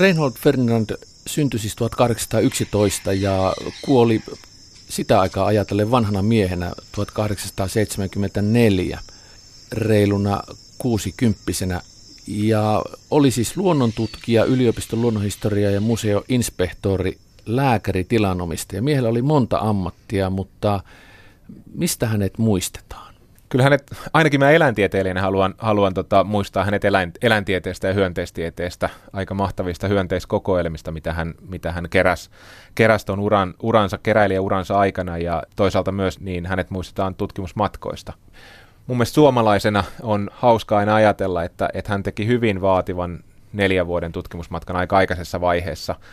Reinhold 0.00 0.32
Ferdinand 0.38 0.90
syntyi 1.26 1.60
siis 1.60 1.76
1811 1.76 3.12
ja 3.12 3.54
kuoli 3.82 4.22
sitä 4.88 5.20
aikaa 5.20 5.46
ajatellen 5.46 5.90
vanhana 5.90 6.22
miehenä 6.22 6.72
1874 6.92 8.98
reiluna 9.72 10.42
kuusikymppisenä 10.78 11.80
ja 12.26 12.84
oli 13.10 13.30
siis 13.30 13.56
luonnontutkija, 13.56 14.44
yliopiston 14.44 15.02
luonnonhistoria 15.02 15.70
ja 15.70 15.80
museoinspektori, 15.80 17.18
lääkäri, 17.46 18.04
tilanomistaja. 18.04 18.82
Miehellä 18.82 19.08
oli 19.08 19.22
monta 19.22 19.58
ammattia, 19.58 20.30
mutta 20.30 20.80
mistä 21.74 22.06
hänet 22.06 22.38
muistetaan? 22.38 23.09
Kyllä 23.50 23.64
hänet, 23.64 23.90
ainakin 24.12 24.40
mä 24.40 24.50
eläintieteilijänä 24.50 25.20
haluan, 25.20 25.54
haluan 25.58 25.94
tota, 25.94 26.24
muistaa 26.24 26.64
hänet 26.64 26.84
eläin, 26.84 27.12
eläintieteestä 27.22 27.88
ja 27.88 27.94
hyönteistieteestä, 27.94 28.88
aika 29.12 29.34
mahtavista 29.34 29.88
hyönteiskokoelmista, 29.88 30.92
mitä 30.92 31.12
hän, 31.12 31.34
mitä 31.48 31.72
hän 31.72 31.86
keräs, 31.90 32.30
keräs 32.74 33.04
ton 33.04 33.20
uran, 33.20 33.54
uransa, 33.62 33.98
uransa 34.40 34.78
aikana. 34.78 35.18
Ja 35.18 35.42
toisaalta 35.56 35.92
myös 35.92 36.20
niin 36.20 36.46
hänet 36.46 36.70
muistetaan 36.70 37.14
tutkimusmatkoista. 37.14 38.12
Mun 38.86 38.96
mielestä 38.96 39.14
suomalaisena 39.14 39.84
on 40.02 40.30
hauskaa 40.32 40.78
aina 40.78 40.94
ajatella, 40.94 41.44
että, 41.44 41.68
että 41.74 41.92
hän 41.92 42.02
teki 42.02 42.26
hyvin 42.26 42.60
vaativan 42.60 43.20
neljän 43.52 43.86
vuoden 43.86 44.12
tutkimusmatkan 44.12 44.76
aika 44.76 44.96
aikaisessa 44.96 45.40
vaiheessa– 45.40 45.94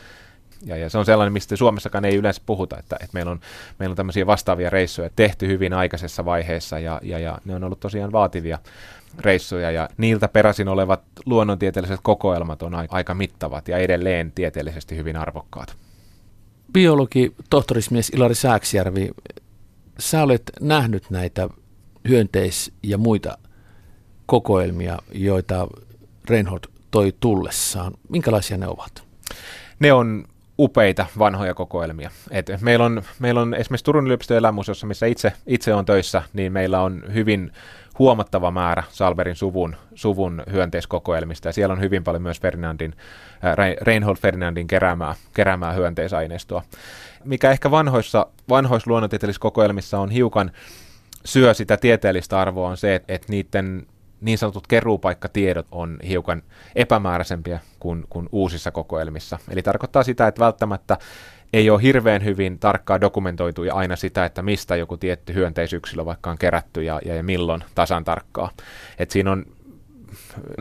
ja, 0.65 0.77
ja 0.77 0.89
se 0.89 0.97
on 0.97 1.05
sellainen, 1.05 1.33
mistä 1.33 1.55
Suomessakaan 1.55 2.05
ei 2.05 2.15
yleensä 2.15 2.41
puhuta, 2.45 2.77
että, 2.79 2.95
että 2.95 3.13
meillä, 3.13 3.31
on, 3.31 3.39
meillä 3.79 3.91
on 3.91 3.97
tämmöisiä 3.97 4.25
vastaavia 4.25 4.69
reissuja 4.69 5.09
tehty 5.15 5.47
hyvin 5.47 5.73
aikaisessa 5.73 6.25
vaiheessa 6.25 6.79
ja, 6.79 6.99
ja, 7.03 7.19
ja 7.19 7.37
ne 7.45 7.55
on 7.55 7.63
ollut 7.63 7.79
tosiaan 7.79 8.11
vaativia 8.11 8.59
reissuja 9.19 9.71
ja 9.71 9.89
niiltä 9.97 10.27
peräisin 10.27 10.67
olevat 10.67 11.01
luonnontieteelliset 11.25 11.99
kokoelmat 12.03 12.61
on 12.61 12.73
aika 12.89 13.13
mittavat 13.13 13.67
ja 13.67 13.77
edelleen 13.77 14.31
tieteellisesti 14.31 14.95
hyvin 14.95 15.17
arvokkaat. 15.17 15.75
Biologi, 16.73 17.35
tohtorismies 17.49 18.09
Ilari 18.09 18.35
Sääksjärvi, 18.35 19.09
sä 19.99 20.23
olet 20.23 20.51
nähnyt 20.61 21.09
näitä 21.09 21.49
hyönteis- 22.09 22.71
ja 22.83 22.97
muita 22.97 23.37
kokoelmia, 24.25 24.97
joita 25.11 25.67
Reinhold 26.29 26.59
toi 26.91 27.15
tullessaan. 27.19 27.93
Minkälaisia 28.09 28.57
ne 28.57 28.67
ovat? 28.67 29.03
Ne 29.79 29.93
on 29.93 30.25
upeita 30.59 31.05
vanhoja 31.19 31.53
kokoelmia. 31.53 32.09
Et 32.31 32.51
meillä, 32.61 32.85
on, 32.85 33.01
meillä 33.19 33.41
on 33.41 33.53
esimerkiksi 33.53 33.85
Turun 33.85 34.05
yliopiston 34.05 34.37
elämuseossa, 34.37 34.87
missä 34.87 35.05
itse, 35.05 35.33
itse 35.47 35.73
on 35.73 35.85
töissä, 35.85 36.23
niin 36.33 36.53
meillä 36.53 36.81
on 36.81 37.03
hyvin 37.13 37.51
huomattava 37.99 38.51
määrä 38.51 38.83
Salberin 38.89 39.35
suvun, 39.35 39.75
suvun 39.95 40.43
hyönteiskokoelmista, 40.51 41.47
ja 41.47 41.53
siellä 41.53 41.73
on 41.73 41.81
hyvin 41.81 42.03
paljon 42.03 42.21
myös 42.21 42.41
Ferdinandin, 42.41 42.93
Reinhold 43.81 44.17
Ferdinandin 44.17 44.67
keräämää, 44.67 45.15
keräämää 45.33 45.73
hyönteisaineistoa. 45.73 46.63
Mikä 47.23 47.51
ehkä 47.51 47.71
vanhoissa, 47.71 48.27
vanhoissa 48.49 48.89
luonnontieteellisissä 48.91 49.41
kokoelmissa 49.41 49.99
on 49.99 50.11
hiukan 50.11 50.51
syö 51.25 51.53
sitä 51.53 51.77
tieteellistä 51.77 52.39
arvoa, 52.39 52.69
on 52.69 52.77
se, 52.77 52.95
että, 52.95 53.13
että 53.13 53.27
niiden 53.29 53.87
niin 54.21 54.37
sanotut 54.37 54.67
keruupaikkatiedot 54.67 55.67
on 55.71 55.97
hiukan 56.07 56.43
epämääräisempiä 56.75 57.59
kuin, 57.79 58.05
kuin 58.09 58.29
uusissa 58.31 58.71
kokoelmissa. 58.71 59.39
Eli 59.49 59.61
tarkoittaa 59.61 60.03
sitä, 60.03 60.27
että 60.27 60.39
välttämättä 60.39 60.97
ei 61.53 61.69
ole 61.69 61.81
hirveän 61.81 62.25
hyvin 62.25 62.59
tarkkaan 62.59 63.01
dokumentoitu 63.01 63.63
ja 63.63 63.73
aina 63.73 63.95
sitä, 63.95 64.25
että 64.25 64.41
mistä 64.41 64.75
joku 64.75 64.97
tietty 64.97 65.33
hyönteisyksilö 65.33 66.05
vaikka 66.05 66.29
on 66.29 66.37
kerätty 66.37 66.83
ja, 66.83 67.01
ja, 67.05 67.15
ja 67.15 67.23
milloin 67.23 67.63
tasan 67.75 68.03
tarkkaa. 68.03 68.49
Et 68.99 69.11
siinä 69.11 69.31
on 69.31 69.45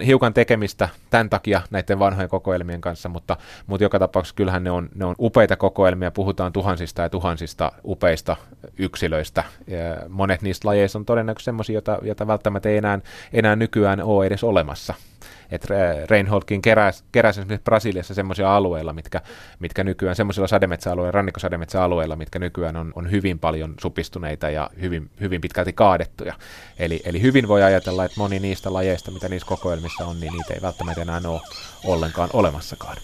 hiukan 0.06 0.34
tekemistä 0.34 0.88
tämän 1.10 1.30
takia 1.30 1.62
näiden 1.70 1.98
vanhojen 1.98 2.28
kokoelmien 2.28 2.80
kanssa, 2.80 3.08
mutta, 3.08 3.36
mutta 3.66 3.84
joka 3.84 3.98
tapauksessa 3.98 4.34
kyllähän 4.34 4.64
ne 4.64 4.70
on, 4.70 4.88
ne 4.94 5.04
on 5.04 5.14
upeita 5.20 5.56
kokoelmia, 5.56 6.10
puhutaan 6.10 6.52
tuhansista 6.52 7.02
ja 7.02 7.10
tuhansista 7.10 7.72
upeista 7.84 8.36
yksilöistä. 8.78 9.44
Monet 10.08 10.42
niistä 10.42 10.68
lajeista 10.68 10.98
on 10.98 11.04
todennäköisesti 11.04 11.44
sellaisia, 11.44 11.74
joita, 11.74 11.98
joita 12.02 12.26
välttämättä 12.26 12.68
ei 12.68 12.76
enää, 12.76 12.98
enää 13.32 13.56
nykyään 13.56 14.02
ole 14.02 14.26
edes 14.26 14.44
olemassa 14.44 14.94
että 15.50 15.74
Reinholdkin 16.10 16.62
keräsi, 16.62 17.04
keräsi 17.12 17.40
esimerkiksi 17.40 17.64
Brasiliassa 17.64 18.14
semmoisia 18.14 18.56
alueilla, 18.56 18.92
mitkä, 18.92 19.20
mitkä 19.58 19.84
nykyään, 19.84 20.16
semmoisilla 20.16 20.48
sademetsäalueilla, 20.48 21.12
rannikkosademetsäalueilla, 21.12 22.16
mitkä 22.16 22.38
nykyään 22.38 22.76
on, 22.76 22.92
on 22.94 23.10
hyvin 23.10 23.38
paljon 23.38 23.74
supistuneita 23.80 24.50
ja 24.50 24.70
hyvin, 24.80 25.10
hyvin 25.20 25.40
pitkälti 25.40 25.72
kaadettuja. 25.72 26.34
Eli, 26.78 27.00
eli 27.04 27.22
hyvin 27.22 27.48
voi 27.48 27.62
ajatella, 27.62 28.04
että 28.04 28.20
moni 28.20 28.38
niistä 28.38 28.72
lajeista, 28.72 29.10
mitä 29.10 29.28
niissä 29.28 29.48
kokoelmissa 29.48 30.06
on, 30.06 30.20
niin 30.20 30.32
niitä 30.32 30.54
ei 30.54 30.62
välttämättä 30.62 31.02
enää 31.02 31.20
ole 31.26 31.40
ollenkaan 31.84 32.30
olemassakaan. 32.32 32.96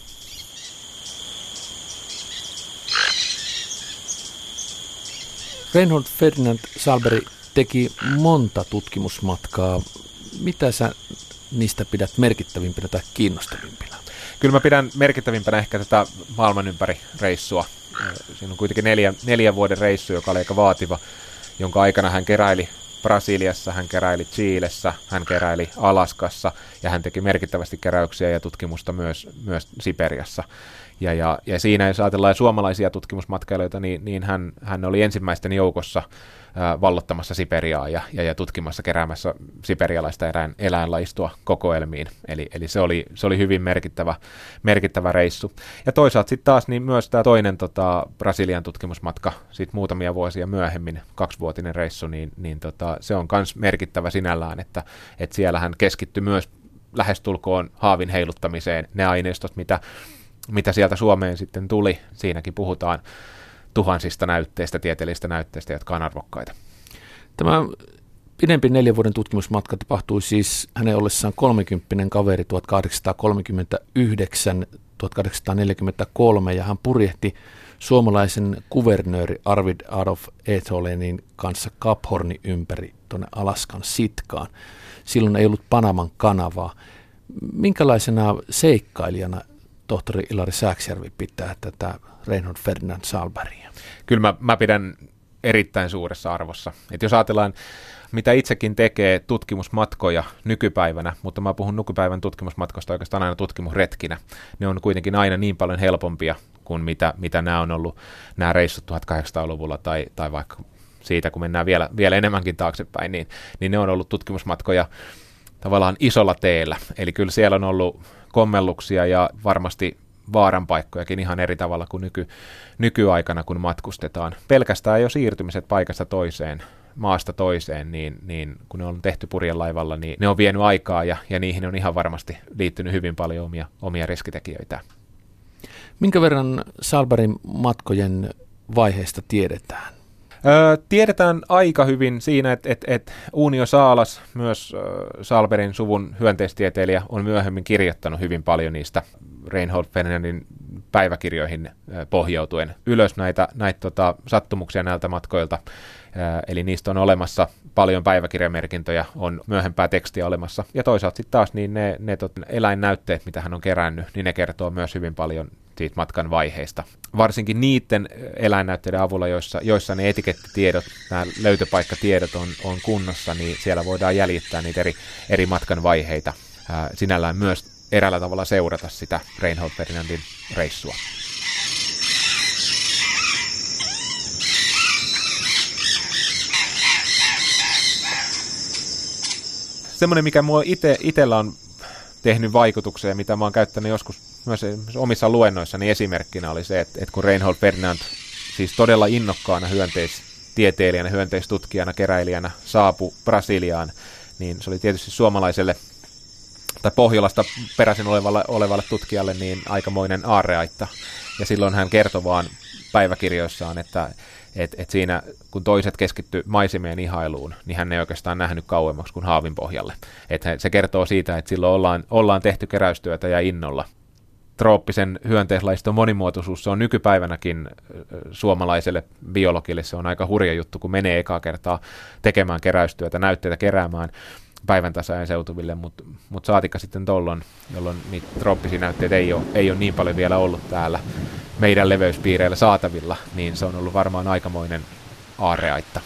Reinhold 5.75 6.05
Ferdinand 6.05 6.59
Salberi 6.77 7.21
teki 7.55 7.93
monta 8.19 8.65
tutkimusmatkaa. 8.71 9.83
Mitä 10.41 10.73
sä 10.73 10.93
niistä 11.53 11.85
pidät 11.85 12.19
merkittävimpinä 12.19 12.89
tai 12.89 13.01
kiinnostavimpina? 13.15 13.97
Kyllä 14.41 14.53
mä 14.53 14.61
pidän 14.61 14.91
merkittävimpänä 14.97 15.59
ehkä 15.59 15.79
tätä 15.79 16.07
maailman 16.37 16.69
ympäri 16.69 17.01
reissua. 17.21 17.65
Siinä 18.39 18.53
on 18.53 18.59
kuitenkin 18.59 18.85
neljä, 18.85 19.15
neljän 19.25 19.55
vuoden 19.55 19.79
reissu, 19.79 20.13
joka 20.13 20.31
oli 20.31 20.39
aika 20.39 20.57
vaativa, 20.57 20.99
jonka 21.59 21.83
aikana 21.83 22.11
hän 22.11 22.25
keräili 22.25 22.69
Brasiliassa, 23.03 23.73
hän 23.73 23.89
keräili 23.89 24.25
Chiilessä, 24.25 24.93
hän 25.07 25.25
keräili 25.25 25.71
Alaskassa 25.77 26.53
ja 26.83 26.91
hän 26.91 27.03
teki 27.03 27.21
merkittävästi 27.21 27.79
keräyksiä 27.81 28.31
ja 28.31 28.41
tutkimusta 28.41 28.93
myös, 28.93 29.29
myös 29.45 29.69
Siperiassa. 29.81 30.45
Ja, 31.03 31.13
ja, 31.15 31.39
ja 31.47 31.61
siinä, 31.61 31.89
jos 31.89 32.01
ajatellaan 32.01 32.35
suomalaisia 32.35 32.91
tutkimusmatkailijoita, 32.91 33.81
niin, 33.81 34.05
niin 34.05 34.23
hän, 34.23 34.53
hän 34.63 34.85
oli 34.85 35.03
ensimmäisten 35.03 35.53
joukossa 35.53 36.03
ää, 36.55 36.81
vallottamassa 36.81 37.35
Siperiaa 37.35 37.89
ja, 37.89 38.01
ja, 38.13 38.23
ja 38.23 38.35
tutkimassa, 38.35 38.83
keräämässä 38.83 39.35
siperialaista 39.65 40.29
eläin, 40.29 40.55
eläinlaistua 40.59 41.31
kokoelmiin. 41.45 42.07
Eli, 42.29 42.47
eli 42.55 42.69
se, 42.69 42.81
oli, 42.81 43.05
se 43.15 43.27
oli 43.27 43.39
hyvin 43.39 43.63
merkittävä, 43.63 44.15
merkittävä 44.63 45.13
reissu. 45.13 45.53
Ja 45.87 45.93
toisaalta 45.93 46.29
sitten 46.29 46.45
taas 46.45 46.69
niin 46.69 46.83
myös 46.83 47.09
tämä 47.09 47.23
toinen 47.23 47.59
tota, 47.59 48.07
Brasilian 48.19 48.63
tutkimusmatka, 48.63 49.33
sitten 49.51 49.77
muutamia 49.77 50.15
vuosia 50.15 50.47
myöhemmin, 50.47 51.01
kaksivuotinen 51.15 51.75
reissu, 51.75 52.07
niin, 52.07 52.33
niin 52.37 52.61
tota, 52.61 52.97
se 53.01 53.17
on 53.17 53.27
myös 53.33 53.57
merkittävä 53.57 54.11
sinällään, 54.11 54.61
että, 54.61 54.83
että 55.19 55.37
siellä 55.37 55.61
hän 55.61 55.73
keskittyi 55.79 56.21
myös 56.21 56.49
lähestulkoon 56.93 57.71
haavin 57.75 58.09
heiluttamiseen. 58.09 58.89
Ne 58.95 59.07
aineistot, 59.07 59.57
mitä 59.57 59.81
mitä 60.49 60.73
sieltä 60.73 60.97
Suomeen 60.97 61.37
sitten 61.37 61.69
tuli. 61.69 61.99
Siinäkin 62.13 62.55
puhutaan 62.55 62.99
tuhansista 63.75 64.27
näytteistä, 64.27 64.79
tieteellisistä 64.79 65.29
näytteistä, 65.29 65.73
jotka 65.73 65.97
on 65.97 66.03
arvokkaita. 66.03 66.53
Tämä 67.37 67.65
pidempi 68.41 68.69
neljän 68.69 68.97
vuoden 68.97 69.15
tutkimusmatka 69.15 69.77
tapahtui 69.77 70.23
siis 70.23 70.69
hänen 70.77 70.97
ollessaan 70.97 71.35
30 71.37 71.97
kaveri 72.11 72.45
1839 72.45 74.67
1843 74.99 76.55
ja 76.55 76.65
hän 76.65 76.79
purjehti 76.83 77.35
suomalaisen 77.79 78.57
kuvernööri 78.71 79.37
Arvid 79.45 79.81
Adolf 79.89 80.29
Etholenin 80.47 81.25
kanssa 81.37 81.71
Kaphorni 81.79 82.41
ympäri 82.45 82.95
tuonne 83.09 83.27
Alaskan 83.37 83.81
Sitkaan. 83.85 84.47
Silloin 85.05 85.37
ei 85.37 85.47
ollut 85.47 85.65
Panaman 85.71 86.11
kanavaa. 86.17 86.75
Minkälaisena 87.53 88.35
seikkailijana 88.51 89.41
tohtori 89.87 90.23
Ilari 90.31 90.53
Sääksjärvi 90.53 91.13
pitää 91.19 91.55
tätä 91.61 91.95
Reinhold 92.27 92.57
Ferdinand 92.59 93.05
Salberia? 93.05 93.71
Kyllä 94.07 94.21
mä, 94.21 94.35
mä 94.41 94.57
pidän 94.57 94.95
erittäin 95.45 95.91
suuressa 95.91 96.35
arvossa. 96.35 96.73
Et 96.91 97.03
jos 97.03 97.13
ajatellaan, 97.13 97.55
mitä 98.13 98.33
itsekin 98.33 98.77
tekee 98.77 99.19
tutkimusmatkoja 99.19 100.25
nykypäivänä, 100.45 101.13
mutta 101.23 101.41
mä 101.41 101.55
puhun 101.55 101.77
nykypäivän 101.77 102.21
tutkimusmatkoista 102.21 102.93
oikeastaan 102.93 103.23
aina 103.23 103.37
tutkimusretkinä. 103.37 104.19
Ne 104.59 104.69
on 104.69 104.81
kuitenkin 104.81 105.15
aina 105.15 105.37
niin 105.37 105.57
paljon 105.57 105.79
helpompia 105.79 106.35
kuin 106.65 106.83
mitä, 106.83 107.15
mitä 107.19 107.43
nämä 107.43 107.61
on 107.61 107.71
ollut 107.71 107.97
nämä 108.37 108.53
reissut 108.53 108.91
1800-luvulla 108.91 109.79
tai, 109.79 110.07
tai 110.17 110.33
vaikka 110.33 110.57
siitä, 111.01 111.31
kun 111.31 111.43
mennään 111.43 111.67
vielä, 111.67 111.89
vielä 111.97 112.17
enemmänkin 112.17 112.57
taaksepäin, 112.57 113.13
niin, 113.13 113.29
niin 113.61 113.73
ne 113.73 113.79
on 113.79 113.89
ollut 113.89 114.09
tutkimusmatkoja 114.09 114.89
tavallaan 115.61 115.97
isolla 116.01 116.35
teellä. 116.35 116.77
Eli 116.99 117.13
kyllä 117.13 117.31
siellä 117.31 117.55
on 117.55 117.65
ollut 117.65 118.01
kommelluksia 118.33 119.07
ja 119.07 119.31
varmasti 119.45 119.97
vaaranpaikkojakin 120.33 121.19
ihan 121.19 121.41
eri 121.41 121.57
tavalla 121.57 121.87
kuin 121.91 122.01
nyky, 122.01 122.29
nykyaikana, 122.79 123.45
kun 123.45 123.61
matkustetaan. 123.61 124.35
Pelkästään 124.49 125.03
jo 125.03 125.09
siirtymiset 125.09 125.69
paikasta 125.69 126.05
toiseen, 126.05 126.63
maasta 126.97 127.33
toiseen, 127.33 127.93
niin, 127.93 128.19
niin 128.27 128.57
kun 128.69 128.81
ne 128.81 128.87
on 128.87 129.03
tehty 129.03 129.27
purjelaivalla, 129.27 129.97
niin 129.97 130.17
ne 130.21 130.29
on 130.29 130.37
vienyt 130.37 130.63
aikaa 130.63 131.05
ja, 131.05 131.17
ja 131.31 131.39
niihin 131.39 131.67
on 131.67 131.77
ihan 131.77 131.95
varmasti 131.95 132.39
liittynyt 132.59 132.93
hyvin 132.93 133.17
paljon 133.17 133.45
omia, 133.45 133.67
omia 133.83 134.07
riskitekijöitä. 134.07 134.81
Minkä 136.01 136.21
verran 136.21 136.65
Salberin 136.81 137.35
matkojen 137.47 138.31
vaiheista 138.75 139.23
tiedetään? 139.29 140.02
Öö, 140.47 140.77
tiedetään 140.89 141.41
aika 141.49 141.85
hyvin 141.85 142.21
siinä, 142.21 142.53
että 142.53 142.69
et, 142.73 142.85
et 142.87 143.13
Unio 143.33 143.67
Saalas, 143.67 144.23
myös 144.35 144.75
ö, 144.75 145.25
Salberin 145.25 145.75
suvun 145.75 146.17
hyönteistieteilijä, 146.21 147.03
on 147.09 147.25
myöhemmin 147.25 147.65
kirjoittanut 147.65 148.21
hyvin 148.21 148.43
paljon 148.43 148.73
niistä 148.73 149.03
Reinhold 149.49 149.85
Ferdinandin 149.93 150.47
päiväkirjoihin 150.93 151.71
pohjautuen 152.11 152.75
ylös 152.87 153.17
näitä, 153.17 153.49
näitä 153.55 153.81
tota, 153.81 154.15
sattumuksia 154.27 154.83
näiltä 154.83 155.09
matkoilta. 155.09 155.59
Eli 156.49 156.63
niistä 156.63 156.91
on 156.91 156.97
olemassa 156.97 157.49
paljon 157.75 158.05
päiväkirjamerkintöjä, 158.05 159.05
on 159.17 159.41
myöhempää 159.47 159.89
tekstiä 159.89 160.27
olemassa. 160.27 160.65
Ja 160.75 160.83
toisaalta 160.83 161.17
sitten 161.17 161.31
taas 161.31 161.55
niin 161.55 161.75
ne, 161.75 161.97
ne 161.99 162.17
tot, 162.17 162.33
eläinnäytteet, 162.49 163.27
mitä 163.27 163.41
hän 163.41 163.55
on 163.55 163.61
kerännyt, 163.61 164.07
niin 164.15 164.25
ne 164.25 164.33
kertoo 164.33 164.71
myös 164.71 164.95
hyvin 164.95 165.15
paljon 165.15 165.49
siitä 165.79 165.97
matkan 165.97 166.31
vaiheista. 166.31 166.85
Varsinkin 167.17 167.61
niiden 167.61 168.09
eläinnäytteiden 168.37 169.01
avulla, 169.01 169.29
joissa, 169.29 169.61
joissa 169.63 169.95
ne 169.95 170.09
etikettitiedot, 170.09 170.85
nämä 171.11 171.27
löytöpaikkatiedot 171.41 172.35
on, 172.35 172.49
on 172.65 172.79
kunnossa, 172.83 173.35
niin 173.35 173.57
siellä 173.63 173.85
voidaan 173.85 174.17
jäljittää 174.17 174.63
niitä 174.63 174.81
eri, 174.81 174.95
eri 175.31 175.47
matkan 175.47 175.83
vaiheita. 175.83 176.33
Ää, 176.71 176.91
sinällään 176.95 177.37
myös 177.37 177.65
eräällä 177.93 178.21
tavalla 178.21 178.45
seurata 178.45 178.89
sitä 178.89 179.21
Reinhold 179.39 179.71
Ferdinandin 179.71 180.21
reissua. 180.57 180.95
Semmoinen, 189.97 190.25
mikä 190.25 190.43
mua 190.43 190.63
ite, 190.65 190.97
itellä 191.01 191.39
on 191.39 191.53
tehnyt 192.23 192.53
vaikutuksia, 192.53 193.15
mitä 193.15 193.37
mä 193.37 193.45
oon 193.45 193.53
käyttänyt 193.53 193.91
joskus 193.91 194.32
myös 194.47 194.61
omissa 194.97 195.29
luennoissani 195.29 195.91
esimerkkinä 195.91 196.51
oli 196.51 196.65
se, 196.65 196.81
että, 196.81 196.99
että 197.03 197.13
kun 197.13 197.25
Reinhold 197.25 197.55
Ferdinand 197.55 197.99
siis 198.57 198.77
todella 198.77 199.07
innokkaana 199.07 199.67
hyönteistieteilijänä, 199.67 201.09
hyönteistutkijana, 201.09 201.93
keräilijänä 201.93 202.51
saapui 202.65 203.13
Brasiliaan, 203.25 203.93
niin 204.39 204.63
se 204.63 204.71
oli 204.71 204.79
tietysti 204.79 205.11
suomalaiselle 205.11 205.77
tai 206.83 206.93
Pohjolasta 206.97 207.45
peräisin 207.77 208.07
olevalle, 208.07 208.45
olevalle 208.49 208.83
tutkijalle 208.89 209.35
niin 209.35 209.63
aikamoinen 209.69 210.21
aarreaitta. 210.25 210.87
Ja 211.41 211.47
silloin 211.47 211.75
hän 211.75 211.91
kertoi 211.91 212.25
vaan 212.25 212.47
päiväkirjoissaan, 212.93 213.79
että 213.79 214.11
et, 214.57 214.75
et 214.79 214.91
siinä 214.91 215.23
kun 215.51 215.65
toiset 215.65 215.97
keskitty 215.97 216.43
maisemien 216.47 216.99
ihailuun, 216.99 217.55
niin 217.67 217.77
hän 217.77 217.93
ei 217.93 218.01
oikeastaan 218.01 218.39
nähnyt 218.39 218.65
kauemmaksi 218.67 219.13
kuin 219.13 219.27
haavin 219.27 219.55
pohjalle. 219.55 219.95
Et 220.31 220.43
se 220.59 220.71
kertoo 220.71 221.07
siitä, 221.07 221.39
että 221.39 221.49
silloin 221.49 221.73
ollaan, 221.73 222.05
ollaan 222.11 222.43
tehty 222.43 222.67
keräystyötä 222.67 223.29
ja 223.29 223.41
innolla. 223.41 223.85
Trooppisen 224.63 225.21
hyönteislaiston 225.29 225.95
monimuotoisuus, 225.95 226.65
se 226.65 226.71
on 226.71 226.79
nykypäivänäkin 226.79 227.69
suomalaiselle 228.31 229.05
biologille, 229.33 229.83
se 229.83 229.97
on 229.97 230.07
aika 230.07 230.27
hurja 230.27 230.53
juttu, 230.53 230.79
kun 230.79 230.91
menee 230.91 231.19
ekaa 231.19 231.41
kertaa 231.41 231.79
tekemään 232.23 232.61
keräystyötä, 232.61 233.19
näytteitä 233.19 233.57
keräämään 233.57 234.09
päivän 234.67 234.93
tasajan 234.93 235.27
seutuville, 235.27 235.75
mutta 235.75 236.05
mut 236.31 236.45
saatikka 236.45 236.79
sitten 236.79 237.05
tollon, 237.05 237.43
jolloin 237.75 237.97
niitä 238.11 238.27
trooppisia 238.39 238.79
näytteitä 238.79 239.17
ei 239.17 239.33
ole, 239.33 239.43
ei 239.55 239.71
ole 239.71 239.79
niin 239.79 239.95
paljon 239.95 240.17
vielä 240.17 240.39
ollut 240.39 240.71
täällä 240.71 241.01
meidän 241.59 241.89
leveyspiireillä 241.89 242.57
saatavilla, 242.57 243.17
niin 243.35 243.57
se 243.57 243.65
on 243.65 243.77
ollut 243.77 243.95
varmaan 243.95 244.29
aikamoinen 244.29 244.83
aarreaitta. 245.39 246.01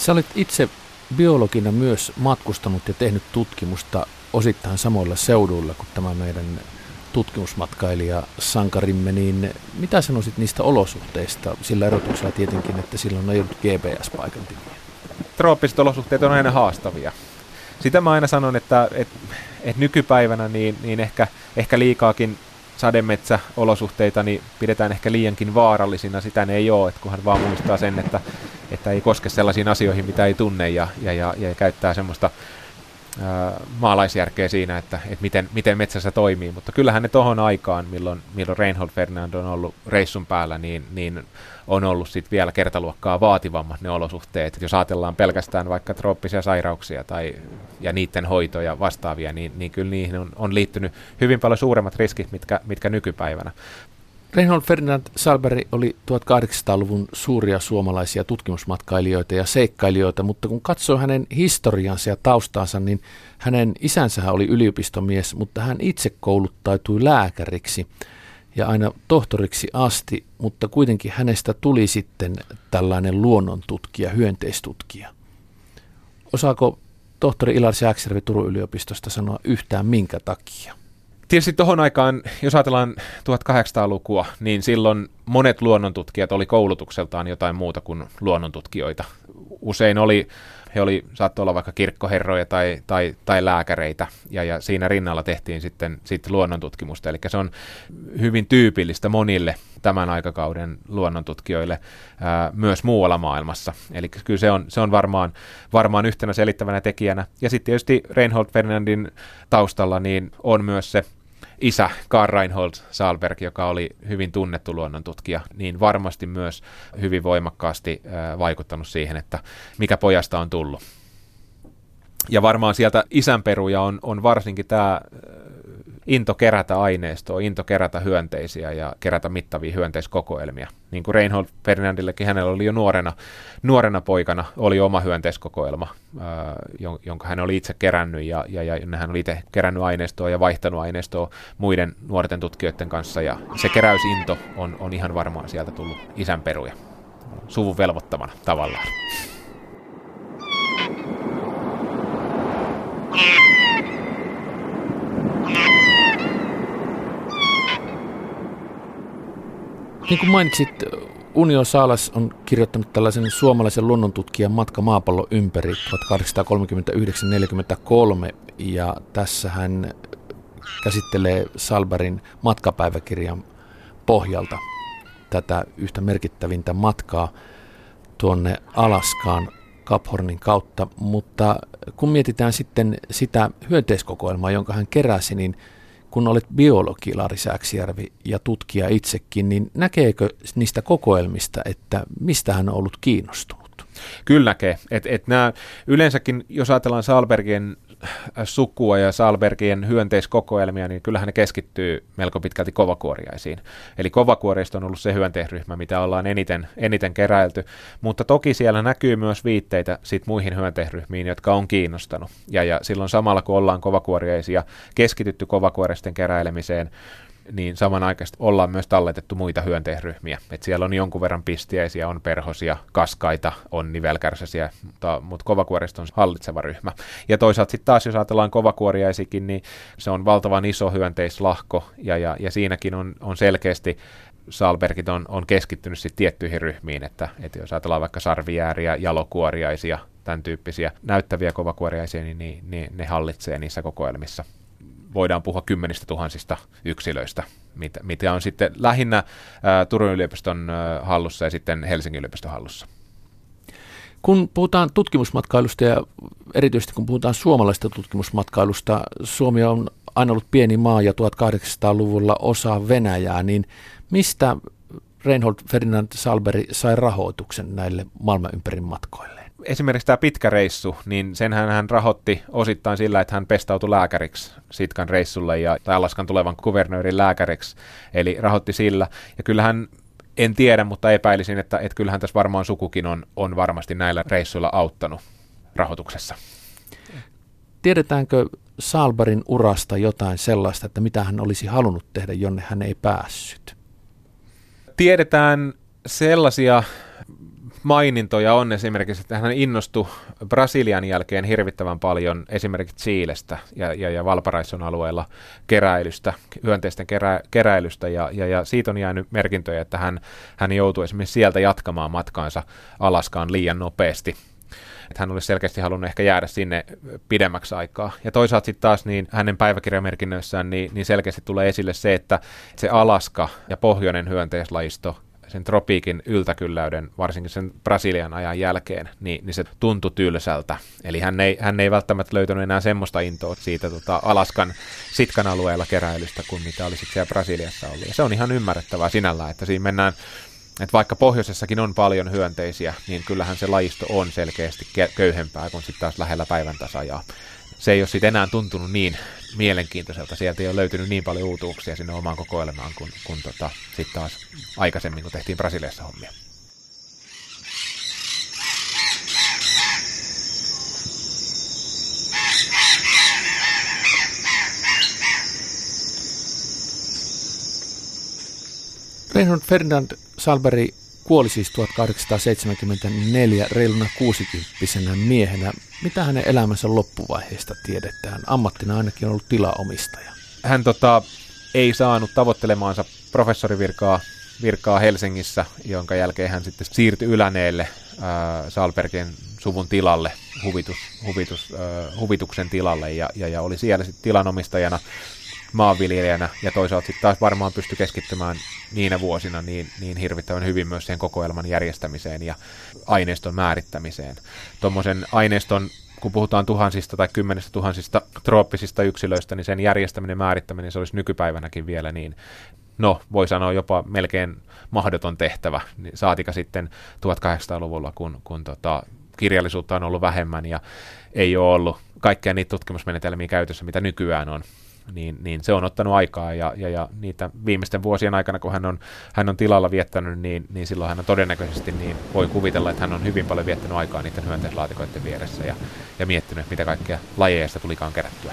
Sä 0.00 0.12
olit 0.12 0.26
itse 0.34 0.68
biologina 1.16 1.72
myös 1.72 2.12
matkustanut 2.16 2.88
ja 2.88 2.94
tehnyt 2.94 3.22
tutkimusta 3.32 4.06
osittain 4.32 4.78
samoilla 4.78 5.16
seuduilla 5.16 5.74
kuin 5.74 5.88
tämä 5.94 6.14
meidän 6.14 6.60
tutkimusmatkailija 7.12 8.22
sankarimme, 8.38 9.12
niin 9.12 9.54
mitä 9.78 10.00
sanoisit 10.00 10.38
niistä 10.38 10.62
olosuhteista, 10.62 11.56
sillä 11.62 11.86
erotuksella 11.86 12.32
tietenkin, 12.32 12.78
että 12.78 12.98
silloin 12.98 13.30
ei 13.30 13.40
ollut 13.40 13.56
GPS-paikan 13.56 14.42
Trooppiset 15.36 15.78
olosuhteet 15.78 16.22
on 16.22 16.32
aina 16.32 16.50
haastavia. 16.50 17.12
Sitä 17.80 18.00
mä 18.00 18.10
aina 18.10 18.26
sanon, 18.26 18.56
että, 18.56 18.88
että, 18.92 19.14
että 19.62 19.80
nykypäivänä 19.80 20.48
niin, 20.48 20.76
niin 20.82 21.00
ehkä, 21.00 21.26
ehkä 21.56 21.78
liikaakin 21.78 22.38
sademetsäolosuhteita 22.76 24.22
niin 24.22 24.42
pidetään 24.58 24.92
ehkä 24.92 25.12
liiankin 25.12 25.54
vaarallisina, 25.54 26.20
sitä 26.20 26.46
ne 26.46 26.54
ei 26.56 26.70
ole, 26.70 26.88
että 26.88 27.00
kunhan 27.00 27.24
vaan 27.24 27.40
muistaa 27.40 27.76
sen, 27.76 27.98
että, 27.98 28.20
että 28.70 28.90
ei 28.90 29.00
koske 29.00 29.28
sellaisiin 29.28 29.68
asioihin, 29.68 30.04
mitä 30.04 30.26
ei 30.26 30.34
tunne 30.34 30.70
ja, 30.70 30.88
ja, 31.02 31.12
ja, 31.12 31.34
ja 31.38 31.54
käyttää 31.54 31.94
semmoista 31.94 32.30
maalaisjärkeä 33.78 34.48
siinä, 34.48 34.78
että, 34.78 34.98
että 35.04 35.22
miten, 35.22 35.48
miten 35.52 35.78
metsässä 35.78 36.10
toimii, 36.10 36.52
mutta 36.52 36.72
kyllähän 36.72 37.02
ne 37.02 37.08
tohon 37.08 37.38
aikaan, 37.38 37.86
milloin, 37.90 38.22
milloin 38.34 38.58
Reinhold 38.58 38.90
Ferdinand 38.90 39.34
on 39.34 39.46
ollut 39.46 39.74
reissun 39.86 40.26
päällä, 40.26 40.58
niin, 40.58 40.84
niin 40.92 41.24
on 41.66 41.84
ollut 41.84 42.08
sit 42.08 42.30
vielä 42.30 42.52
kertaluokkaa 42.52 43.20
vaativammat 43.20 43.80
ne 43.80 43.90
olosuhteet. 43.90 44.58
Jos 44.60 44.74
ajatellaan 44.74 45.16
pelkästään 45.16 45.68
vaikka 45.68 45.94
trooppisia 45.94 46.42
sairauksia 46.42 47.04
tai, 47.04 47.34
ja 47.80 47.92
niiden 47.92 48.26
hoitoja 48.26 48.78
vastaavia, 48.78 49.32
niin, 49.32 49.52
niin 49.56 49.70
kyllä 49.70 49.90
niihin 49.90 50.18
on, 50.18 50.28
on 50.36 50.54
liittynyt 50.54 50.92
hyvin 51.20 51.40
paljon 51.40 51.58
suuremmat 51.58 51.96
riskit, 51.96 52.32
mitkä, 52.32 52.60
mitkä 52.66 52.88
nykypäivänä. 52.88 53.50
Reinhold 54.34 54.62
Ferdinand 54.62 55.02
Salberg 55.16 55.68
oli 55.72 55.96
1800-luvun 56.10 57.08
suuria 57.12 57.60
suomalaisia 57.60 58.24
tutkimusmatkailijoita 58.24 59.34
ja 59.34 59.46
seikkailijoita, 59.46 60.22
mutta 60.22 60.48
kun 60.48 60.60
katsoo 60.60 60.98
hänen 60.98 61.26
historiansa 61.36 62.10
ja 62.10 62.16
taustaansa, 62.22 62.80
niin 62.80 63.00
hänen 63.38 63.72
isänsä 63.80 64.32
oli 64.32 64.46
yliopistomies, 64.46 65.34
mutta 65.34 65.60
hän 65.60 65.76
itse 65.80 66.10
kouluttautui 66.20 67.04
lääkäriksi 67.04 67.86
ja 68.56 68.66
aina 68.66 68.92
tohtoriksi 69.08 69.68
asti, 69.72 70.24
mutta 70.38 70.68
kuitenkin 70.68 71.12
hänestä 71.14 71.54
tuli 71.54 71.86
sitten 71.86 72.32
tällainen 72.70 73.22
luonnontutkija, 73.22 74.10
hyönteistutkija. 74.10 75.14
Osaako 76.32 76.78
tohtori 77.20 77.54
Ilar 77.54 77.74
Sääksjärvi 77.74 78.20
Turun 78.20 78.46
yliopistosta 78.46 79.10
sanoa 79.10 79.38
yhtään 79.44 79.86
minkä 79.86 80.20
takia? 80.24 80.79
Tietysti 81.30 81.52
tuohon 81.52 81.80
aikaan, 81.80 82.22
jos 82.42 82.54
ajatellaan 82.54 82.94
1800-lukua, 82.98 84.26
niin 84.40 84.62
silloin 84.62 85.08
monet 85.26 85.62
luonnontutkijat 85.62 86.32
oli 86.32 86.46
koulutukseltaan 86.46 87.26
jotain 87.26 87.56
muuta 87.56 87.80
kuin 87.80 88.04
luonnontutkijoita. 88.20 89.04
Usein 89.60 89.98
oli, 89.98 90.28
he 90.74 90.80
oli, 90.80 91.04
saattoi 91.14 91.42
olla 91.42 91.54
vaikka 91.54 91.72
kirkkoherroja 91.72 92.46
tai, 92.46 92.82
tai, 92.86 93.16
tai 93.24 93.44
lääkäreitä, 93.44 94.06
ja, 94.30 94.44
ja 94.44 94.60
siinä 94.60 94.88
rinnalla 94.88 95.22
tehtiin 95.22 95.60
sitten, 95.60 96.00
sitten 96.04 96.32
luonnontutkimusta. 96.32 97.08
Eli 97.08 97.18
se 97.26 97.36
on 97.36 97.50
hyvin 98.20 98.46
tyypillistä 98.46 99.08
monille 99.08 99.54
tämän 99.82 100.10
aikakauden 100.10 100.78
luonnontutkijoille 100.88 101.80
ää, 102.20 102.50
myös 102.54 102.84
muualla 102.84 103.18
maailmassa. 103.18 103.72
Eli 103.92 104.08
kyllä 104.08 104.38
se 104.38 104.50
on, 104.50 104.64
se 104.68 104.80
on 104.80 104.90
varmaan, 104.90 105.32
varmaan 105.72 106.06
yhtenä 106.06 106.32
selittävänä 106.32 106.80
tekijänä. 106.80 107.26
Ja 107.40 107.50
sitten 107.50 107.64
tietysti 107.64 108.02
Reinhold 108.10 108.46
Ferdinandin 108.52 109.10
taustalla 109.50 110.00
niin 110.00 110.30
on 110.42 110.64
myös 110.64 110.92
se 110.92 111.04
isä 111.60 111.90
Karl 112.08 112.32
Reinhold 112.32 112.72
Salberg, 112.90 113.40
joka 113.40 113.66
oli 113.66 113.90
hyvin 114.08 114.32
tunnettu 114.32 114.74
luonnontutkija, 114.74 115.40
niin 115.54 115.80
varmasti 115.80 116.26
myös 116.26 116.62
hyvin 117.00 117.22
voimakkaasti 117.22 118.02
vaikuttanut 118.38 118.88
siihen, 118.88 119.16
että 119.16 119.38
mikä 119.78 119.96
pojasta 119.96 120.38
on 120.38 120.50
tullut. 120.50 120.82
Ja 122.28 122.42
varmaan 122.42 122.74
sieltä 122.74 123.04
isänperuja 123.10 123.80
on, 123.80 123.98
on 124.02 124.22
varsinkin 124.22 124.66
tämä 124.66 125.00
into 126.10 126.34
kerätä 126.34 126.80
aineistoa, 126.80 127.40
into 127.40 127.64
kerätä 127.64 128.00
hyönteisiä 128.00 128.72
ja 128.72 128.92
kerätä 129.00 129.28
mittavia 129.28 129.72
hyönteiskokoelmia. 129.72 130.68
Niin 130.90 131.02
kuin 131.02 131.14
Reinhold 131.14 131.46
Ferdinandillekin, 131.64 132.26
hänellä 132.26 132.52
oli 132.52 132.64
jo 132.64 132.72
nuorena, 132.72 133.12
nuorena 133.62 134.00
poikana 134.00 134.44
oli 134.56 134.80
oma 134.80 135.00
hyönteiskokoelma, 135.00 135.88
ää, 136.20 136.56
jonka 137.06 137.28
hän 137.28 137.40
oli 137.40 137.56
itse 137.56 137.74
kerännyt 137.78 138.22
ja, 138.24 138.44
ja, 138.48 138.62
ja 138.62 138.96
hän 138.96 139.10
oli 139.10 139.20
itse 139.20 139.42
kerännyt 139.52 139.82
aineistoa 139.82 140.30
ja 140.30 140.40
vaihtanut 140.40 140.80
aineistoa 140.80 141.30
muiden 141.58 141.94
nuorten 142.08 142.40
tutkijoiden 142.40 142.88
kanssa 142.88 143.22
ja 143.22 143.38
se 143.62 143.68
keräysinto 143.68 144.38
on, 144.56 144.76
on 144.80 144.92
ihan 144.92 145.14
varmaan 145.14 145.48
sieltä 145.48 145.70
tullut 145.70 145.98
isän 146.16 146.40
peruja 146.40 146.72
suvun 147.48 147.78
velvoittamana 147.78 148.32
tavallaan. 148.44 148.86
Niin 160.10 160.18
kuin 160.18 160.30
mainitsit, 160.30 160.84
Unio 161.34 161.64
Saalas 161.64 162.12
on 162.14 162.34
kirjoittanut 162.46 162.92
tällaisen 162.92 163.30
suomalaisen 163.30 163.86
luonnontutkijan 163.86 164.52
matka 164.52 164.82
maapallo 164.82 165.26
ympäri 165.30 165.72
1839-43 165.72 165.76
ja 168.58 168.96
tässä 169.12 169.48
hän 169.50 169.94
käsittelee 170.84 171.46
Salberin 171.56 172.22
matkapäiväkirjan 172.42 173.44
pohjalta 174.06 174.58
tätä 175.30 175.64
yhtä 175.76 176.00
merkittävintä 176.00 176.72
matkaa 176.72 177.32
tuonne 178.18 178.56
Alaskaan 178.76 179.48
Kaphornin 179.84 180.40
kautta, 180.40 180.86
mutta 180.96 181.56
kun 181.96 182.08
mietitään 182.08 182.52
sitten 182.52 182.98
sitä 183.10 183.50
hyönteiskokoelmaa, 183.70 184.50
jonka 184.50 184.72
hän 184.72 184.86
keräsi, 184.86 185.34
niin 185.34 185.56
kun 186.10 186.28
olet 186.28 186.46
biologi 186.54 187.14
Lari 187.14 187.36
Sääksijärvi 187.36 188.12
ja 188.24 188.38
tutkija 188.38 188.88
itsekin, 188.88 189.48
niin 189.48 189.70
näkeekö 189.74 190.28
niistä 190.54 190.82
kokoelmista, 190.82 191.60
että 191.64 192.04
mistä 192.20 192.52
hän 192.52 192.68
on 192.68 192.74
ollut 192.74 192.96
kiinnostunut? 193.00 193.86
Kyllä 194.24 194.50
näkee. 194.50 194.78
Et, 194.90 195.06
et 195.06 195.26
nämä, 195.26 195.52
yleensäkin, 195.86 196.44
jos 196.48 196.70
ajatellaan 196.70 197.02
Salbergien 197.02 197.76
sukua 198.44 198.98
ja 198.98 199.12
Salbergien 199.12 199.88
hyönteiskokoelmia, 199.88 200.88
niin 200.88 201.02
kyllähän 201.02 201.26
ne 201.26 201.32
keskittyy 201.32 202.04
melko 202.16 202.40
pitkälti 202.40 202.72
kovakuoriaisiin. 202.72 203.58
Eli 203.98 204.10
kovakuorista 204.10 204.78
on 204.78 204.84
ollut 204.84 205.00
se 205.00 205.14
hyönteisryhmä, 205.14 205.76
mitä 205.76 206.00
ollaan 206.00 206.26
eniten, 206.26 206.68
eniten 206.76 207.14
keräilty, 207.14 207.64
mutta 208.00 208.24
toki 208.24 208.54
siellä 208.54 208.82
näkyy 208.82 209.16
myös 209.16 209.44
viitteitä 209.44 209.98
sit 210.02 210.26
muihin 210.26 210.56
hyönteisryhmiin, 210.56 211.26
jotka 211.26 211.54
on 211.54 211.68
kiinnostanut. 211.68 212.30
Ja, 212.50 212.64
ja 212.64 212.78
silloin 212.82 213.08
samalla 213.08 213.42
kun 213.42 213.56
ollaan 213.56 213.80
kovakuoriaisia 213.80 214.64
keskitytty 214.94 215.46
kovakuoristen 215.46 216.14
keräilemiseen, 216.14 216.90
niin 217.52 217.76
samanaikaisesti 217.76 218.36
ollaan 218.40 218.70
myös 218.70 218.86
talletettu 218.86 219.34
muita 219.34 219.60
hyönteisryhmiä. 219.60 220.38
Et 220.50 220.62
siellä 220.62 220.84
on 220.84 220.92
jonkun 220.92 221.20
verran 221.20 221.42
pistiäisiä, 221.42 222.08
on 222.08 222.20
perhosia, 222.20 222.76
kaskaita, 222.92 223.52
on 223.70 223.92
nivelkärsäsiä, 223.92 224.70
mutta, 224.82 225.20
mutta 225.24 225.44
kovakuorista 225.44 226.02
on 226.02 226.08
hallitseva 226.12 226.60
ryhmä. 226.60 226.92
Ja 227.28 227.38
toisaalta 227.38 227.70
sitten 227.70 227.84
taas, 227.84 228.06
jos 228.06 228.14
ajatellaan 228.14 228.50
kovakuoriaisikin, 228.50 229.46
niin 229.46 229.62
se 229.98 230.10
on 230.10 230.24
valtavan 230.24 230.64
iso 230.64 230.90
hyönteislahko, 230.90 231.90
ja, 231.98 232.18
ja, 232.18 232.36
ja 232.40 232.50
siinäkin 232.50 232.94
on, 232.94 233.14
on 233.20 233.36
selkeästi 233.36 233.98
Salbergit 234.50 235.08
on, 235.08 235.24
on 235.28 235.46
keskittynyt 235.46 235.98
sitten 235.98 236.16
tiettyihin 236.16 236.60
ryhmiin, 236.60 237.04
että, 237.04 237.28
että 237.42 237.58
jos 237.58 237.72
ajatellaan 237.72 238.00
vaikka 238.00 238.20
sarvijääriä, 238.20 238.96
jalokuoriaisia, 238.96 239.98
tämän 240.24 240.42
tyyppisiä 240.42 240.92
näyttäviä 241.02 241.52
kovakuoriaisia, 241.52 242.22
niin, 242.22 242.38
niin, 242.38 242.64
niin 242.70 242.96
ne 242.96 243.04
hallitsee 243.04 243.58
niissä 243.58 243.82
kokoelmissa 243.82 244.44
voidaan 245.14 245.42
puhua 245.42 245.62
kymmenistä 245.62 246.06
tuhansista 246.06 246.56
yksilöistä, 246.84 247.42
mitä, 247.74 248.00
mitä 248.02 248.32
on 248.32 248.42
sitten 248.42 248.72
lähinnä 248.76 249.24
ää, 249.62 249.86
Turun 249.86 250.12
yliopiston 250.12 250.70
ää, 250.70 251.00
hallussa 251.04 251.44
ja 251.44 251.50
sitten 251.50 251.84
Helsingin 251.84 252.18
yliopiston 252.18 252.50
hallussa. 252.50 252.86
Kun 254.22 254.50
puhutaan 254.54 254.90
tutkimusmatkailusta 254.94 255.84
ja 255.84 256.02
erityisesti 256.54 256.94
kun 256.94 257.06
puhutaan 257.06 257.34
suomalaisesta 257.34 257.90
tutkimusmatkailusta, 257.90 259.02
Suomi 259.22 259.62
on 259.62 259.90
aina 260.14 260.32
ollut 260.32 260.50
pieni 260.50 260.76
maa 260.76 261.02
ja 261.02 261.12
1800-luvulla 261.12 262.36
osa 262.38 262.88
Venäjää, 262.88 263.42
niin 263.42 263.66
mistä 264.10 264.56
Reinhold 265.24 265.54
Ferdinand 265.70 266.08
Salberi 266.14 266.66
sai 266.72 266.96
rahoituksen 266.96 267.76
näille 267.76 268.06
maailman 268.22 268.50
matkoille? 268.80 269.39
Esimerkiksi 269.64 270.06
tämä 270.06 270.16
pitkä 270.16 270.50
reissu, 270.50 270.96
niin 271.06 271.36
senhän 271.36 271.68
hän 271.68 271.90
rahoitti 271.90 272.42
osittain 272.48 272.96
sillä, 272.96 273.20
että 273.20 273.34
hän 273.34 273.46
pestautui 273.46 273.90
lääkäriksi 273.90 274.52
Sitkan 274.70 275.08
reissulle 275.08 275.60
ja, 275.60 275.76
tai 275.84 275.94
Alaskan 275.94 276.26
tulevan 276.26 276.56
kuvernöörin 276.56 277.16
lääkäriksi, 277.16 277.76
eli 278.14 278.36
rahoitti 278.40 278.72
sillä. 278.72 279.06
Ja 279.38 279.42
kyllähän 279.42 279.88
en 280.36 280.54
tiedä, 280.54 280.84
mutta 280.84 281.12
epäilisin, 281.12 281.58
että, 281.58 281.78
että 281.78 281.94
kyllähän 281.94 282.20
tässä 282.20 282.34
varmaan 282.34 282.64
sukukin 282.64 283.06
on, 283.06 283.22
on 283.36 283.56
varmasti 283.56 283.94
näillä 283.94 284.24
reissuilla 284.26 284.70
auttanut 284.72 285.20
rahoituksessa. 285.76 286.34
Tiedetäänkö 287.82 288.46
Salbarin 288.78 289.42
urasta 289.48 289.96
jotain 289.96 290.38
sellaista, 290.38 290.86
että 290.86 291.00
mitä 291.00 291.24
hän 291.24 291.40
olisi 291.40 291.66
halunnut 291.66 292.04
tehdä, 292.12 292.32
jonne 292.32 292.62
hän 292.66 292.82
ei 292.82 292.94
päässyt? 292.94 293.76
Tiedetään 294.96 295.72
sellaisia 296.06 296.82
mainintoja 297.82 298.54
on 298.54 298.72
esimerkiksi, 298.72 299.20
että 299.20 299.38
hän 299.38 299.52
innostui 299.52 300.06
Brasilian 300.48 301.04
jälkeen 301.04 301.44
hirvittävän 301.44 302.00
paljon 302.00 302.44
esimerkiksi 302.48 302.96
Chiilestä 302.96 303.58
ja, 303.76 303.94
ja, 303.94 304.10
ja 304.10 304.24
Valparaison 304.24 304.82
alueella 304.82 305.24
keräilystä, 305.66 306.32
hyönteisten 306.62 307.06
kerä, 307.06 307.40
keräilystä, 307.50 308.08
ja, 308.08 308.30
ja, 308.32 308.46
ja 308.46 308.64
siitä 308.64 308.90
on 308.90 308.98
jäänyt 308.98 309.26
merkintöjä, 309.30 309.80
että 309.80 309.98
hän, 309.98 310.20
hän 310.56 310.72
joutui 310.72 311.04
esimerkiksi 311.04 311.32
sieltä 311.32 311.60
jatkamaan 311.60 312.10
matkaansa 312.10 312.62
Alaskaan 313.00 313.52
liian 313.52 313.78
nopeasti. 313.78 314.36
Että 315.10 315.22
hän 315.22 315.30
olisi 315.30 315.46
selkeästi 315.46 315.80
halunnut 315.80 316.08
ehkä 316.08 316.22
jäädä 316.22 316.46
sinne 316.46 316.84
pidemmäksi 317.28 317.74
aikaa. 317.74 318.10
Ja 318.24 318.32
toisaalta 318.32 318.64
sitten 318.64 318.80
taas 318.80 319.04
niin 319.04 319.28
hänen 319.30 319.56
päiväkirjamerkinnöissään 319.56 320.70
niin, 320.70 320.90
niin 320.94 321.06
selkeästi 321.06 321.42
tulee 321.44 321.68
esille 321.68 321.92
se, 321.92 322.14
että 322.14 322.40
se 322.76 322.88
Alaska 322.88 323.48
ja 323.68 323.76
pohjoinen 323.76 324.28
hyönteislajisto 324.28 325.16
sen 325.50 325.64
tropiikin 325.64 326.22
yltäkylläyden, 326.26 327.10
varsinkin 327.18 327.50
sen 327.50 327.72
Brasilian 327.84 328.34
ajan 328.34 328.58
jälkeen, 328.58 329.08
niin, 329.20 329.46
niin 329.46 329.54
se 329.54 329.64
tuntui 329.80 330.10
tylsältä. 330.14 330.76
Eli 331.04 331.20
hän 331.20 331.40
ei, 331.40 331.56
hän 331.60 331.80
ei 331.80 331.90
välttämättä 331.90 332.36
löytänyt 332.36 332.62
enää 332.62 332.80
semmoista 332.80 333.20
intoa 333.20 333.54
siitä 333.54 333.90
tota, 333.90 334.20
Alaskan 334.24 334.74
Sitkan 335.12 335.46
alueella 335.46 335.86
keräilystä 335.86 336.42
kuin 336.48 336.62
mitä 336.62 336.86
olisi 336.86 337.06
siellä 337.12 337.28
Brasiliassa 337.28 337.88
ollut. 337.88 338.06
Ja 338.06 338.14
se 338.14 338.22
on 338.22 338.32
ihan 338.32 338.52
ymmärrettävää 338.52 339.08
sinällään, 339.08 339.50
että 339.50 339.66
siinä 339.66 339.82
mennään 339.82 340.12
että 340.80 340.92
vaikka 340.92 341.16
pohjoisessakin 341.16 341.80
on 341.80 341.94
paljon 341.94 342.32
hyönteisiä, 342.32 342.94
niin 343.08 343.22
kyllähän 343.26 343.56
se 343.56 343.66
lajisto 343.66 344.06
on 344.08 344.32
selkeästi 344.32 344.86
köyhempää 345.14 345.70
kuin 345.70 345.82
sitten 345.82 346.00
taas 346.00 346.18
lähellä 346.18 346.46
päivän 346.46 346.78
tasajaa 346.78 347.22
se 347.80 347.92
ei 347.92 348.00
ole 348.00 348.08
sitten 348.08 348.28
enää 348.28 348.46
tuntunut 348.46 348.92
niin 348.92 349.16
mielenkiintoiselta. 349.56 350.36
Sieltä 350.36 350.62
ei 350.62 350.68
ole 350.68 350.76
löytynyt 350.76 351.08
niin 351.08 351.24
paljon 351.24 351.48
uutuuksia 351.48 351.96
sinne 351.96 352.12
omaan 352.12 352.36
kokoelmaan 352.36 352.92
kuin, 352.94 353.12
kuin 353.24 353.42
tota, 353.42 353.70
sitten 353.96 354.14
taas 354.14 354.32
aikaisemmin, 354.76 355.22
kun 355.22 355.32
tehtiin 355.32 355.58
Brasiliassa 355.58 356.02
hommia. 356.02 356.32
Reinhold 369.34 369.60
Ferdinand 369.60 370.16
Salberi 370.38 370.99
kuoli 371.24 371.48
siis 371.48 371.70
1874 371.70 373.66
reiluna 373.70 374.06
60 374.18 375.10
miehenä. 375.16 375.72
Mitä 376.02 376.24
hänen 376.24 376.44
elämänsä 376.46 376.94
loppuvaiheesta 376.94 377.74
tiedetään? 377.86 378.40
Ammattina 378.46 378.96
ainakin 378.96 379.28
on 379.28 379.30
ollut 379.30 379.48
tilaomistaja. 379.48 380.32
Hän 380.62 380.84
tota, 380.84 381.22
ei 381.74 381.94
saanut 381.94 382.30
tavoittelemaansa 382.34 383.04
professorivirkaa 383.32 384.20
virkaa 384.62 384.98
Helsingissä, 384.98 385.66
jonka 385.84 386.14
jälkeen 386.14 386.50
hän 386.50 386.64
sitten 386.64 386.86
siirtyi 386.90 387.28
Yläneelle 387.28 387.82
äh, 387.82 387.88
Salbergin 388.68 389.26
suvun 389.60 389.88
tilalle, 389.88 390.32
huvitus, 390.64 390.96
huvitus, 391.26 391.72
äh, 391.74 392.20
huvituksen 392.20 392.70
tilalle, 392.70 393.12
ja, 393.12 393.30
ja, 393.34 393.48
ja 393.48 393.62
oli 393.62 393.78
siellä 393.78 394.04
sitten 394.04 394.22
tilanomistajana 394.22 394.98
maanviljelijänä 395.72 396.48
ja 396.62 396.72
toisaalta 396.72 397.06
sitten 397.06 397.22
taas 397.22 397.40
varmaan 397.40 397.72
pysty 397.72 397.96
keskittymään 397.96 398.56
niinä 398.92 399.20
vuosina 399.20 399.62
niin, 399.62 399.86
niin 400.00 400.16
hirvittävän 400.16 400.64
hyvin 400.64 400.88
myös 400.88 401.06
sen 401.06 401.18
kokoelman 401.18 401.66
järjestämiseen 401.66 402.42
ja 402.42 402.54
aineiston 403.06 403.54
määrittämiseen. 403.54 404.36
Tuommoisen 404.80 405.26
aineiston 405.32 405.90
kun 406.20 406.32
puhutaan 406.32 406.66
tuhansista 406.66 407.16
tai 407.16 407.28
kymmenestä 407.32 407.72
tuhansista 407.72 408.22
trooppisista 408.42 409.02
yksilöistä, 409.02 409.54
niin 409.54 409.64
sen 409.64 409.80
järjestäminen, 409.80 410.38
määrittäminen, 410.38 410.92
se 410.92 410.98
olisi 410.98 411.16
nykypäivänäkin 411.16 411.86
vielä 411.86 412.12
niin, 412.12 412.36
no 412.98 413.20
voi 413.32 413.48
sanoa 413.48 413.72
jopa 413.72 414.04
melkein 414.06 414.56
mahdoton 414.90 415.36
tehtävä, 415.36 415.80
niin 415.96 416.16
saatika 416.16 416.52
sitten 416.52 416.90
1800-luvulla, 417.26 418.12
kun, 418.14 418.40
kun 418.44 418.64
tota, 418.64 419.02
kirjallisuutta 419.36 419.96
on 419.96 420.02
ollut 420.02 420.20
vähemmän 420.20 420.66
ja 420.66 420.80
ei 421.32 421.56
ole 421.56 421.74
ollut 421.74 421.98
kaikkia 422.20 422.54
niitä 422.54 422.68
tutkimusmenetelmiä 422.68 423.48
käytössä, 423.48 423.84
mitä 423.84 424.00
nykyään 424.00 424.48
on 424.48 424.62
niin, 425.14 425.36
niin 425.42 425.64
se 425.64 425.72
on 425.72 425.84
ottanut 425.84 426.14
aikaa 426.14 426.54
ja, 426.54 426.74
ja, 426.76 426.88
ja 426.88 427.08
niitä 427.20 427.50
viimeisten 427.66 428.02
vuosien 428.02 428.34
aikana, 428.34 428.58
kun 428.58 428.72
hän 428.72 428.84
on, 428.84 428.98
hän 429.34 429.48
on 429.48 429.56
tilalla 429.56 429.90
viettänyt, 429.90 430.38
niin, 430.38 430.66
niin 430.72 430.86
silloin 430.86 431.08
hän 431.08 431.18
on 431.18 431.24
todennäköisesti, 431.24 431.92
niin 431.92 432.16
voi 432.34 432.46
kuvitella, 432.46 432.90
että 432.90 433.00
hän 433.00 433.12
on 433.12 433.24
hyvin 433.24 433.46
paljon 433.46 433.66
viettänyt 433.66 433.96
aikaa 433.96 434.22
niiden 434.22 434.46
hyönteislaatikoiden 434.46 435.24
vieressä 435.24 435.64
ja, 435.64 435.74
ja 436.18 436.26
miettinyt, 436.26 436.70
mitä 436.70 436.84
kaikkea 436.84 437.18
lajeista 437.36 437.80
tulikaan 437.80 438.12
kerättyä. 438.12 438.52